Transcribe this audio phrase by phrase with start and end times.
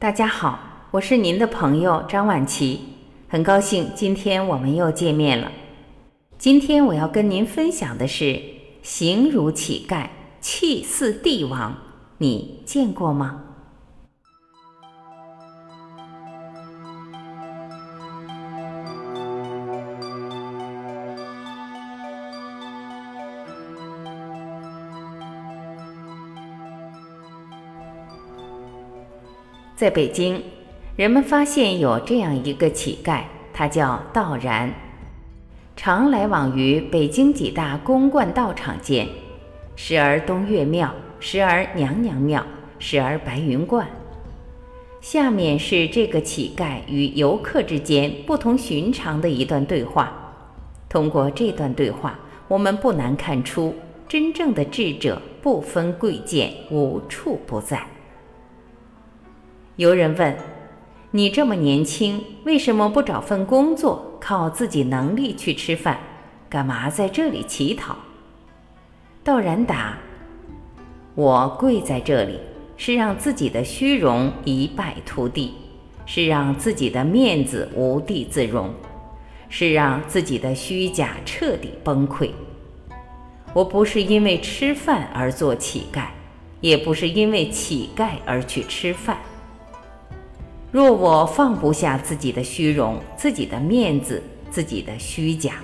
[0.00, 0.60] 大家好，
[0.92, 2.78] 我是您的朋友张婉琪，
[3.26, 5.50] 很高兴今天我们又见面了。
[6.38, 8.40] 今天我要跟您分享的是
[8.80, 10.06] “形如乞丐，
[10.40, 11.76] 气似帝王”，
[12.18, 13.47] 你见过吗？
[29.78, 30.42] 在北京，
[30.96, 33.22] 人们发现有这样一个乞丐，
[33.54, 34.74] 他叫道然，
[35.76, 39.06] 常来往于北京几大公观道场间，
[39.76, 42.44] 时而东岳庙，时而娘娘庙，
[42.80, 43.86] 时而白云观。
[45.00, 50.12] 下面是这个乞丐与游客之间不同寻常的一段对话。
[50.88, 52.18] 通过这段对话，
[52.48, 53.72] 我们不难看出，
[54.08, 57.86] 真正的智者不分贵贱，无处不在。
[59.78, 60.36] 有人问
[61.12, 66.00] ：“你这么年轻，为什么不找份工作，靠自己能力去吃饭？
[66.50, 67.96] 干嘛在这里乞讨？”
[69.22, 69.96] 道然答
[71.14, 72.40] ：“我跪在这里，
[72.76, 75.54] 是让自己的虚荣一败涂地，
[76.04, 78.74] 是让自己的面子无地自容，
[79.48, 82.30] 是让自己的虚假彻底崩溃。
[83.54, 86.06] 我不是因为吃饭而做乞丐，
[86.60, 89.16] 也不是因为乞丐而去吃饭。”
[90.70, 95.54] 若我放不下自己的虚荣、自己的面子、自己的虚假，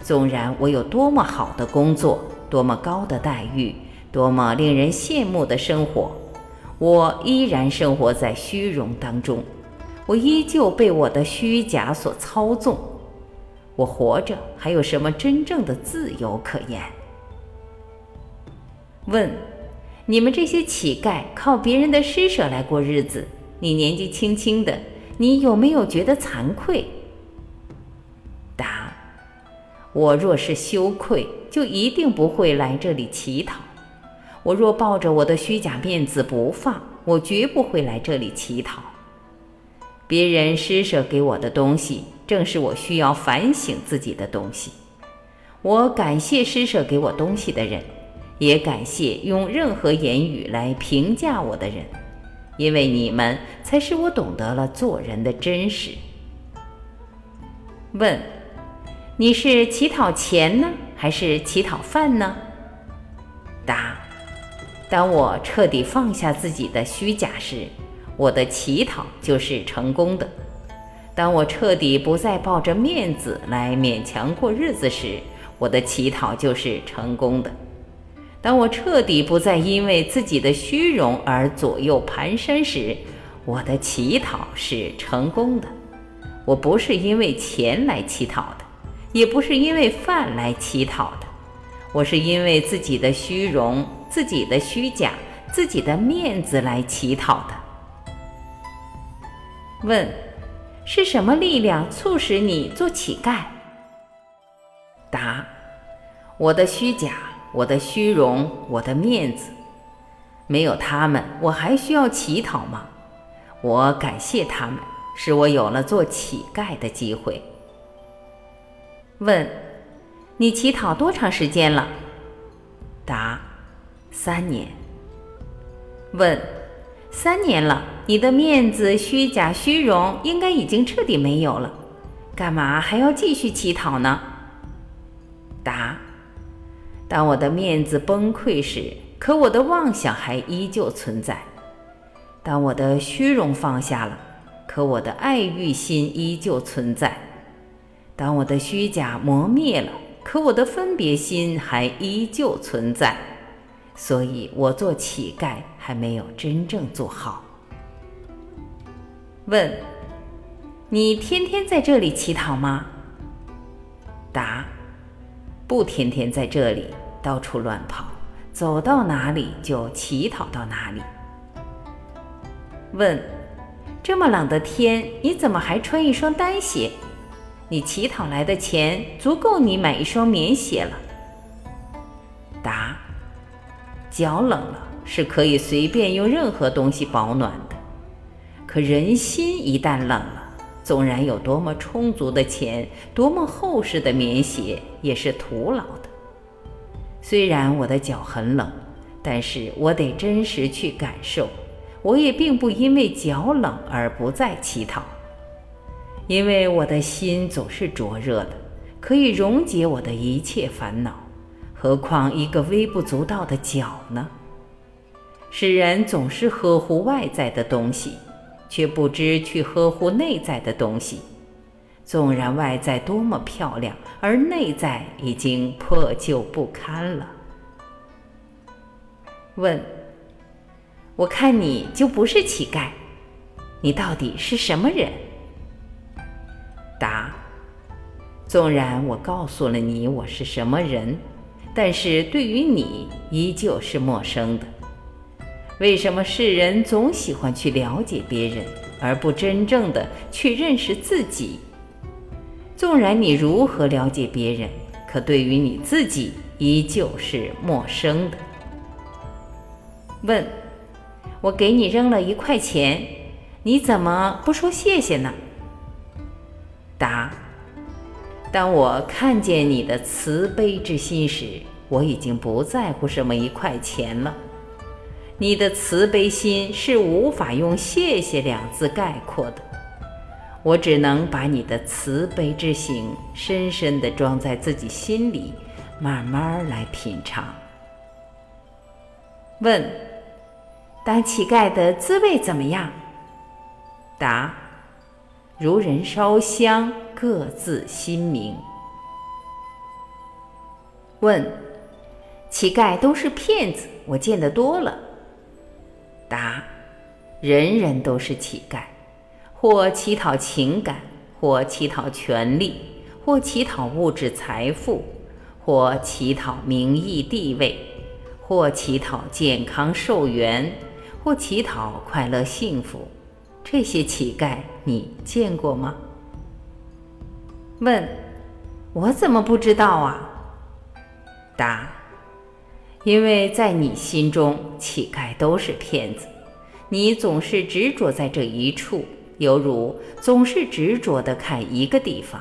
[0.00, 3.74] 纵然我有多么好的工作、多么高的待遇、
[4.10, 6.12] 多么令人羡慕的生活，
[6.78, 9.42] 我依然生活在虚荣当中，
[10.04, 12.78] 我依旧被我的虚假所操纵。
[13.74, 16.82] 我活着还有什么真正的自由可言？
[19.06, 19.30] 问：
[20.04, 23.26] 你们这些乞丐靠别人的施舍来过日子？
[23.62, 24.76] 你年纪轻轻的，
[25.18, 26.84] 你有没有觉得惭愧？
[28.56, 28.92] 答：
[29.92, 33.54] 我若是羞愧，就一定不会来这里乞讨；
[34.42, 38.82] 我若抱着我的虚假面子不放，我绝不会来这里乞讨。
[40.08, 44.72] 别人施舍给我的东西，正是我需要反省自己的东西。
[45.62, 47.80] 我感谢施舍给我东西的人，
[48.38, 51.84] 也感谢用任何言语来评价我的人。
[52.62, 55.90] 因为你们才使我懂得了做人的真实。
[57.94, 58.22] 问：
[59.16, 62.36] 你是乞讨钱呢，还是乞讨饭呢？
[63.66, 63.96] 答：
[64.88, 67.66] 当我彻底放下自己的虚假时，
[68.16, 70.24] 我的乞讨就是成功的；
[71.16, 75.18] 当我彻底不再抱着面子来勉强过日子时，
[75.58, 77.50] 我的乞讨就是成功的。
[78.42, 82.96] 当我彻底不再因为自己的虚荣而左右蹒跚时，
[83.44, 85.68] 我的乞讨是成功的。
[86.44, 88.64] 我不是因为钱来乞讨的，
[89.12, 91.26] 也不是因为饭来乞讨的，
[91.92, 95.12] 我是因为自己的虚荣、自己的虚假、
[95.52, 97.54] 自己的面子来乞讨的。
[99.84, 100.12] 问：
[100.84, 103.42] 是什么力量促使你做乞丐？
[105.12, 105.46] 答：
[106.38, 107.12] 我的虚假。
[107.52, 109.50] 我的虚荣，我的面子，
[110.46, 112.86] 没有他们，我还需要乞讨吗？
[113.60, 114.76] 我感谢他们，
[115.14, 117.42] 使我有了做乞丐的机会。
[119.18, 119.48] 问：
[120.36, 121.86] 你乞讨多长时间了？
[123.04, 123.38] 答：
[124.10, 124.66] 三年。
[126.14, 126.40] 问：
[127.10, 131.72] 三年了，你的面子、虚假、虚荣应该已经彻底没有了，
[132.34, 134.20] 干嘛还要继续乞讨呢？
[135.62, 135.96] 答。
[137.12, 141.34] 当我的面子崩溃时，可我的妄想还依旧存在；
[142.42, 144.18] 当我的虚荣放下了，
[144.66, 147.10] 可我的爱欲心依旧存在；
[148.16, 149.92] 当我的虚假磨灭了，
[150.24, 153.14] 可我的分别心还依旧存在。
[153.94, 157.44] 所以，我做乞丐还没有真正做好。
[159.44, 159.70] 问：
[160.88, 162.86] 你天天在这里乞讨吗？
[164.32, 164.64] 答：
[165.72, 166.84] 不天天在这里。
[167.22, 168.04] 到处乱跑，
[168.52, 171.00] 走到哪里就乞讨到哪里。
[172.92, 173.18] 问：
[174.02, 176.90] 这么冷的天，你怎么还穿一双单鞋？
[177.70, 180.92] 你乞讨来的钱足够你买一双棉鞋了。
[182.62, 182.94] 答：
[184.10, 187.76] 脚冷了是可以随便用任何东西保暖的，
[188.66, 190.41] 可人心一旦冷了，
[190.82, 196.08] 纵然有多么充足的钱，多么厚实的棉鞋，也是徒劳的。
[197.20, 198.70] 虽然我的脚很冷，
[199.22, 201.48] 但是我得真实去感受，
[202.02, 205.02] 我也并不因为脚冷而不再乞讨，
[206.26, 208.50] 因为我的心总是灼热的，
[209.00, 211.14] 可以溶解我的一切烦恼。
[211.74, 214.28] 何况一个微不足道的脚呢？
[215.50, 218.12] 使人总是呵护外在的东西，
[218.72, 221.20] 却不知去呵护内在的东西。
[222.06, 227.26] 纵然外在多么漂亮，而内在已经破旧不堪了。
[229.56, 229.78] 问：
[231.16, 232.88] 我看你就不是乞丐，
[233.82, 235.12] 你到底是什么人？
[236.98, 237.30] 答：
[238.48, 241.14] 纵然我告诉了你我是什么人。
[241.74, 244.66] 但是对于你依旧是陌生的。
[245.82, 248.64] 为什么世人总喜欢去了解别人，
[249.00, 251.58] 而不真正的去认识自己？
[252.76, 254.68] 纵然你如何了解别人，
[255.10, 258.38] 可对于你自己依旧是陌生的。
[260.22, 260.46] 问：
[261.40, 263.04] 我给你扔了一块钱，
[263.64, 265.34] 你怎么不说谢谢呢？
[266.96, 267.28] 答。
[268.52, 274.32] 当我看见你的慈悲之心时，我已经不在乎什么一块钱了。
[275.42, 279.56] 你的慈悲心是无法用“谢谢”两字概括的，
[280.62, 285.52] 我只能把你的慈悲之行深深地装在自己心里，
[285.98, 287.44] 慢慢来品尝。
[289.62, 289.84] 问：
[291.04, 292.88] 当乞丐的滋味怎么样？
[294.20, 294.54] 答：
[295.58, 296.92] 如人烧香。
[297.16, 298.56] 各自心明。
[301.18, 301.44] 问：
[302.48, 304.96] 乞丐都是骗子，我见得多了。
[306.32, 306.64] 答：
[307.42, 308.78] 人人都是乞丐，
[309.52, 310.96] 或乞讨情感，
[311.38, 312.80] 或乞讨权力，
[313.22, 315.04] 或乞讨物质财富，
[315.62, 317.78] 或乞讨名义地位，
[318.40, 320.72] 或乞讨健康寿元，
[321.22, 323.06] 或乞讨快乐幸福。
[323.62, 325.94] 这些乞丐，你见过吗？
[327.80, 328.08] 问：
[328.94, 330.30] 我怎么不知道啊？
[331.58, 331.92] 答：
[333.04, 336.26] 因为在你心中，乞丐都是骗子。
[336.88, 339.04] 你总是执着在这一处，
[339.38, 342.40] 犹如总是执着的看一个地方。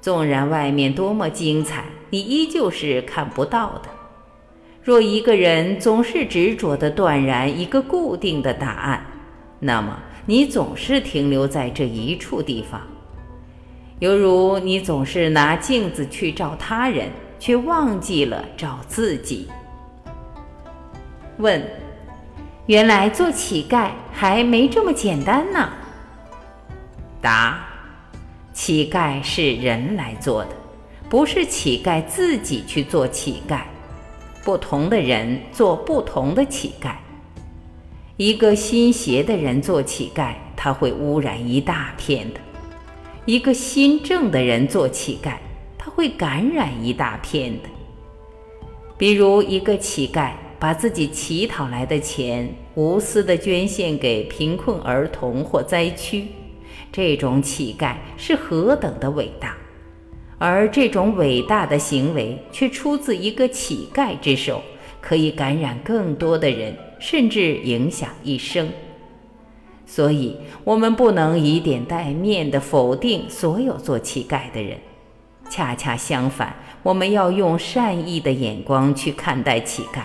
[0.00, 3.88] 纵然外面多么精彩，你依旧是看不到的。
[4.82, 9.06] 若一个人总是执着的断然一个固定的答案，
[9.60, 12.80] 那么你总是停留在这一处地方。
[14.00, 17.08] 犹如你总是拿镜子去照他人，
[17.38, 19.48] 却忘记了照自己。
[21.42, 21.60] 问：
[22.66, 25.68] 原来做乞丐还没这么简单呢？
[27.20, 27.66] 答：
[28.52, 30.50] 乞丐是人来做的，
[31.10, 33.62] 不是乞丐自己去做乞丐。
[34.44, 36.94] 不同的人做不同的乞丐。
[38.16, 42.40] 一个心邪的人做乞丐，他会污染一大片的。
[43.24, 45.34] 一个心正的人做乞丐，
[45.78, 47.68] 他会感染一大片的。
[48.96, 56.28] 比如，一个乞丐把自己乞讨来的钱无私地捐献给贫困儿童或灾区，
[56.92, 59.56] 这种乞丐是何等的伟大！
[60.38, 64.62] 而这种伟大的行为却出自一个乞丐之手，
[65.00, 68.68] 可以感染更多的人，甚至影响一生。
[69.84, 74.78] 所以，我们不能以点带面地否定所有做乞丐的人。
[75.50, 80.02] 恰恰相反，我们要用善意的眼光去看待乞丐。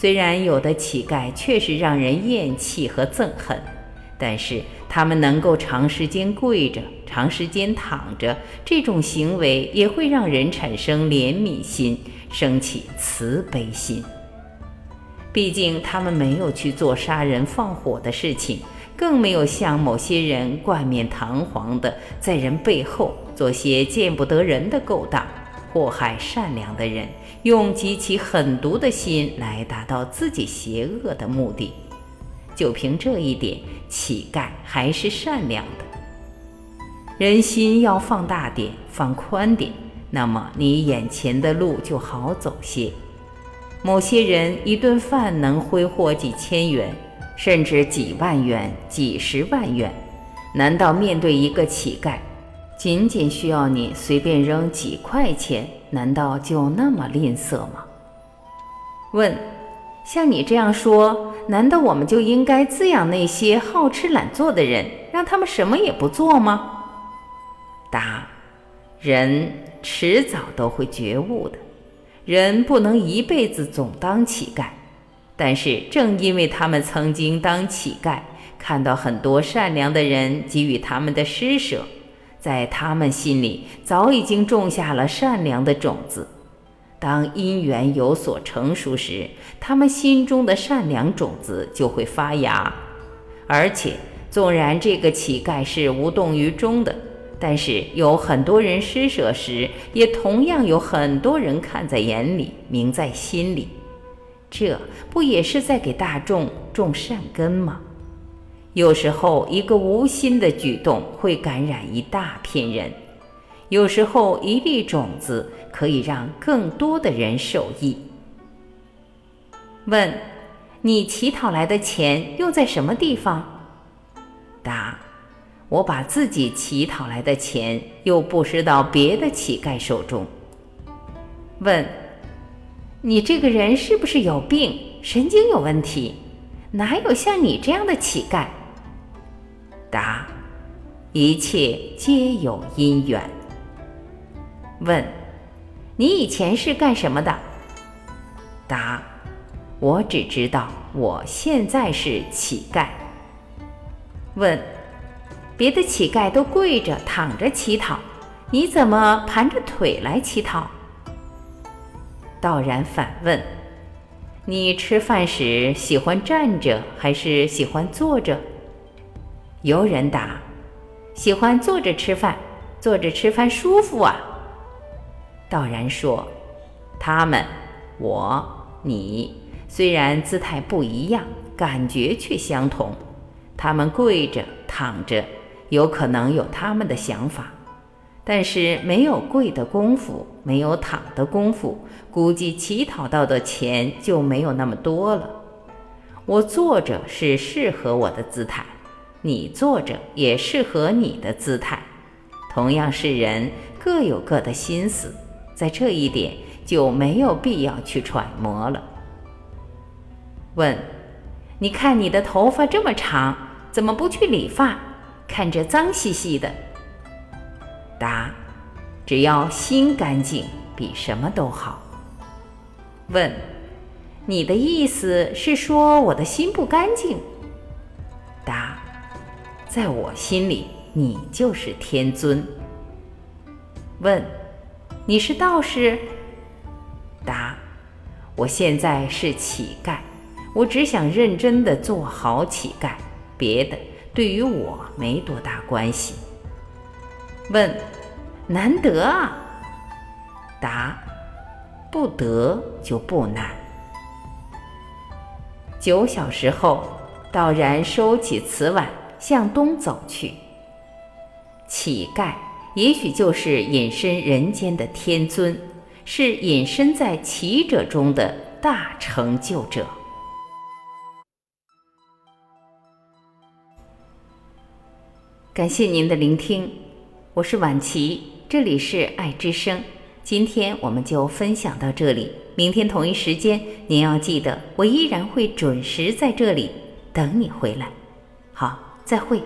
[0.00, 3.62] 虽然有的乞丐确实让人厌弃和憎恨，
[4.16, 11.98] 但是他们能够长时间跪着、长时间躺着，这种行为也会让人产生怜悯心，
[12.32, 14.02] 升起慈悲心。
[15.34, 18.58] 毕竟，他们没有去做杀人放火的事情。
[18.96, 25.26] 更没有像某些人冠冕堂皇的在人背后做些见不得人的勾当，
[25.72, 27.08] 祸害善良的人，
[27.42, 31.72] 用极其狠毒的心来达到自己邪恶的目的。
[32.54, 33.58] 就凭这一点，
[33.88, 35.84] 乞丐还是善良的。
[37.18, 39.72] 人心要放大点，放宽点，
[40.10, 42.90] 那么你眼前的路就好走些。
[43.82, 46.94] 某些人一顿饭能挥霍几千元。
[47.36, 49.90] 甚至几万元、几十万元，
[50.54, 52.16] 难道面对一个乞丐，
[52.80, 57.84] 仅仅需要你随便扔几块钱，难道就那么吝啬吗？
[59.12, 59.36] 问：
[60.02, 66.86] 像你这样说，难道我们就应该滋养那些好吃懒做的人，让他们什么也不做吗？
[67.92, 68.26] 答：
[68.98, 71.58] 人迟早都会觉悟的，
[72.24, 74.64] 人不能一辈子总当乞丐。
[75.36, 78.20] 但是正因为他们曾经当乞丐，
[78.58, 81.84] 看到很多善良的人给予他们的施舍，
[82.40, 86.26] 在他们心里早已经种下了善良的种子。
[86.98, 89.28] 当因缘有所成熟时，
[89.58, 92.72] 他们心中的善良种子就会发芽。
[93.46, 93.94] 而且，
[94.30, 96.94] 纵然这个乞丐是无动于衷的，
[97.38, 103.68] 但是有很多人施舍时，也同样有很多人看在眼里，明在心里。
[104.50, 104.78] 这
[105.08, 107.80] 不也是在给大众种善根吗？
[108.74, 112.88] 有时候，一个无心的举动会感染一大片人；
[113.68, 115.50] 有时候，一粒种子。
[115.72, 117.96] 可以让更多的人受益。
[119.84, 120.12] 问：
[120.82, 123.42] 你乞讨来的钱用在什么地方？
[124.64, 124.98] 答：
[125.68, 130.26] 我把自己乞讨来的钱又布施到别的乞丐手中。
[131.60, 131.86] 问：
[133.00, 134.76] 你这个人是不是有病？
[135.02, 136.16] 神经有问题？
[136.72, 138.44] 哪有像你这样的乞丐？
[139.90, 140.26] 答：
[141.12, 143.22] 一切皆有因缘。
[144.80, 145.04] 问。
[145.96, 147.38] 你以前是干什么的？
[148.66, 149.02] 答：
[149.78, 152.86] 我只知道我现在是乞丐。
[154.36, 154.58] 问：
[155.58, 157.98] 别的乞丐都跪着躺着乞讨，
[158.50, 160.66] 你怎么盘着腿来乞讨？
[162.40, 163.38] 道然反问：
[164.46, 168.40] 你吃饭时喜欢站着还是喜欢坐着？
[169.62, 170.40] 游人答：
[171.14, 172.36] 喜欢坐着吃饭，
[172.80, 174.16] 坐着吃饭舒服啊。
[175.50, 176.26] 道然说
[176.98, 177.44] ：“他们，
[177.98, 178.42] 我，
[178.82, 179.36] 你，
[179.68, 181.24] 虽然姿态不一样，
[181.56, 182.92] 感觉却相同。
[183.54, 185.22] 他们跪着、躺着，
[185.68, 187.52] 有可能有他们的想法，
[188.24, 195.28] 但是没有跪的功夫，没有躺的功夫，估计乞讨到的钱就没有那么多了。
[196.24, 198.64] 我坐着是适合我的姿态，
[199.22, 201.82] 你坐着也适合你的姿态。
[202.52, 205.14] 同样是人，各有各的心思。”
[205.54, 206.32] 在这一点
[206.64, 208.82] 就没有必要去揣摩了。
[210.54, 210.74] 问：
[211.58, 213.36] 你看你的头发这么长，
[213.70, 214.78] 怎么不去理发？
[215.28, 216.50] 看着脏兮兮的。
[217.98, 218.30] 答：
[219.04, 221.82] 只要心干净，比什么都好。
[223.08, 223.30] 问：
[224.24, 227.18] 你的意思是说我的心不干净？
[228.46, 228.79] 答：
[229.70, 232.44] 在我心里，你就是天尊。
[234.00, 234.20] 问。
[235.06, 235.96] 你是道士？
[237.24, 237.56] 答：
[238.34, 239.98] 我现在是乞丐，
[240.54, 242.94] 我只想认真的做好乞丐，
[243.38, 243.78] 别的
[244.12, 246.16] 对于我没多大关系。
[247.50, 247.72] 问：
[248.48, 249.36] 难得啊？
[250.60, 251.00] 答：
[251.92, 253.50] 不得就不难。
[255.80, 256.84] 九小时后，
[257.32, 258.86] 道然收起瓷碗，
[259.20, 260.32] 向东走去。
[261.68, 262.34] 乞丐。
[262.76, 265.60] 也许就是隐身人间的天尊，
[266.04, 269.84] 是隐身在乞者中的大成就者。
[275.52, 276.70] 感谢您的聆听，
[277.34, 279.82] 我是晚琪，这里是爱之声。
[280.22, 286.70] 今天我们就分享到这里，明天同一时间您要记得，我依然会准时在这里
[287.12, 287.88] 等你回来。
[288.52, 288.78] 好，
[289.10, 289.42] 再会。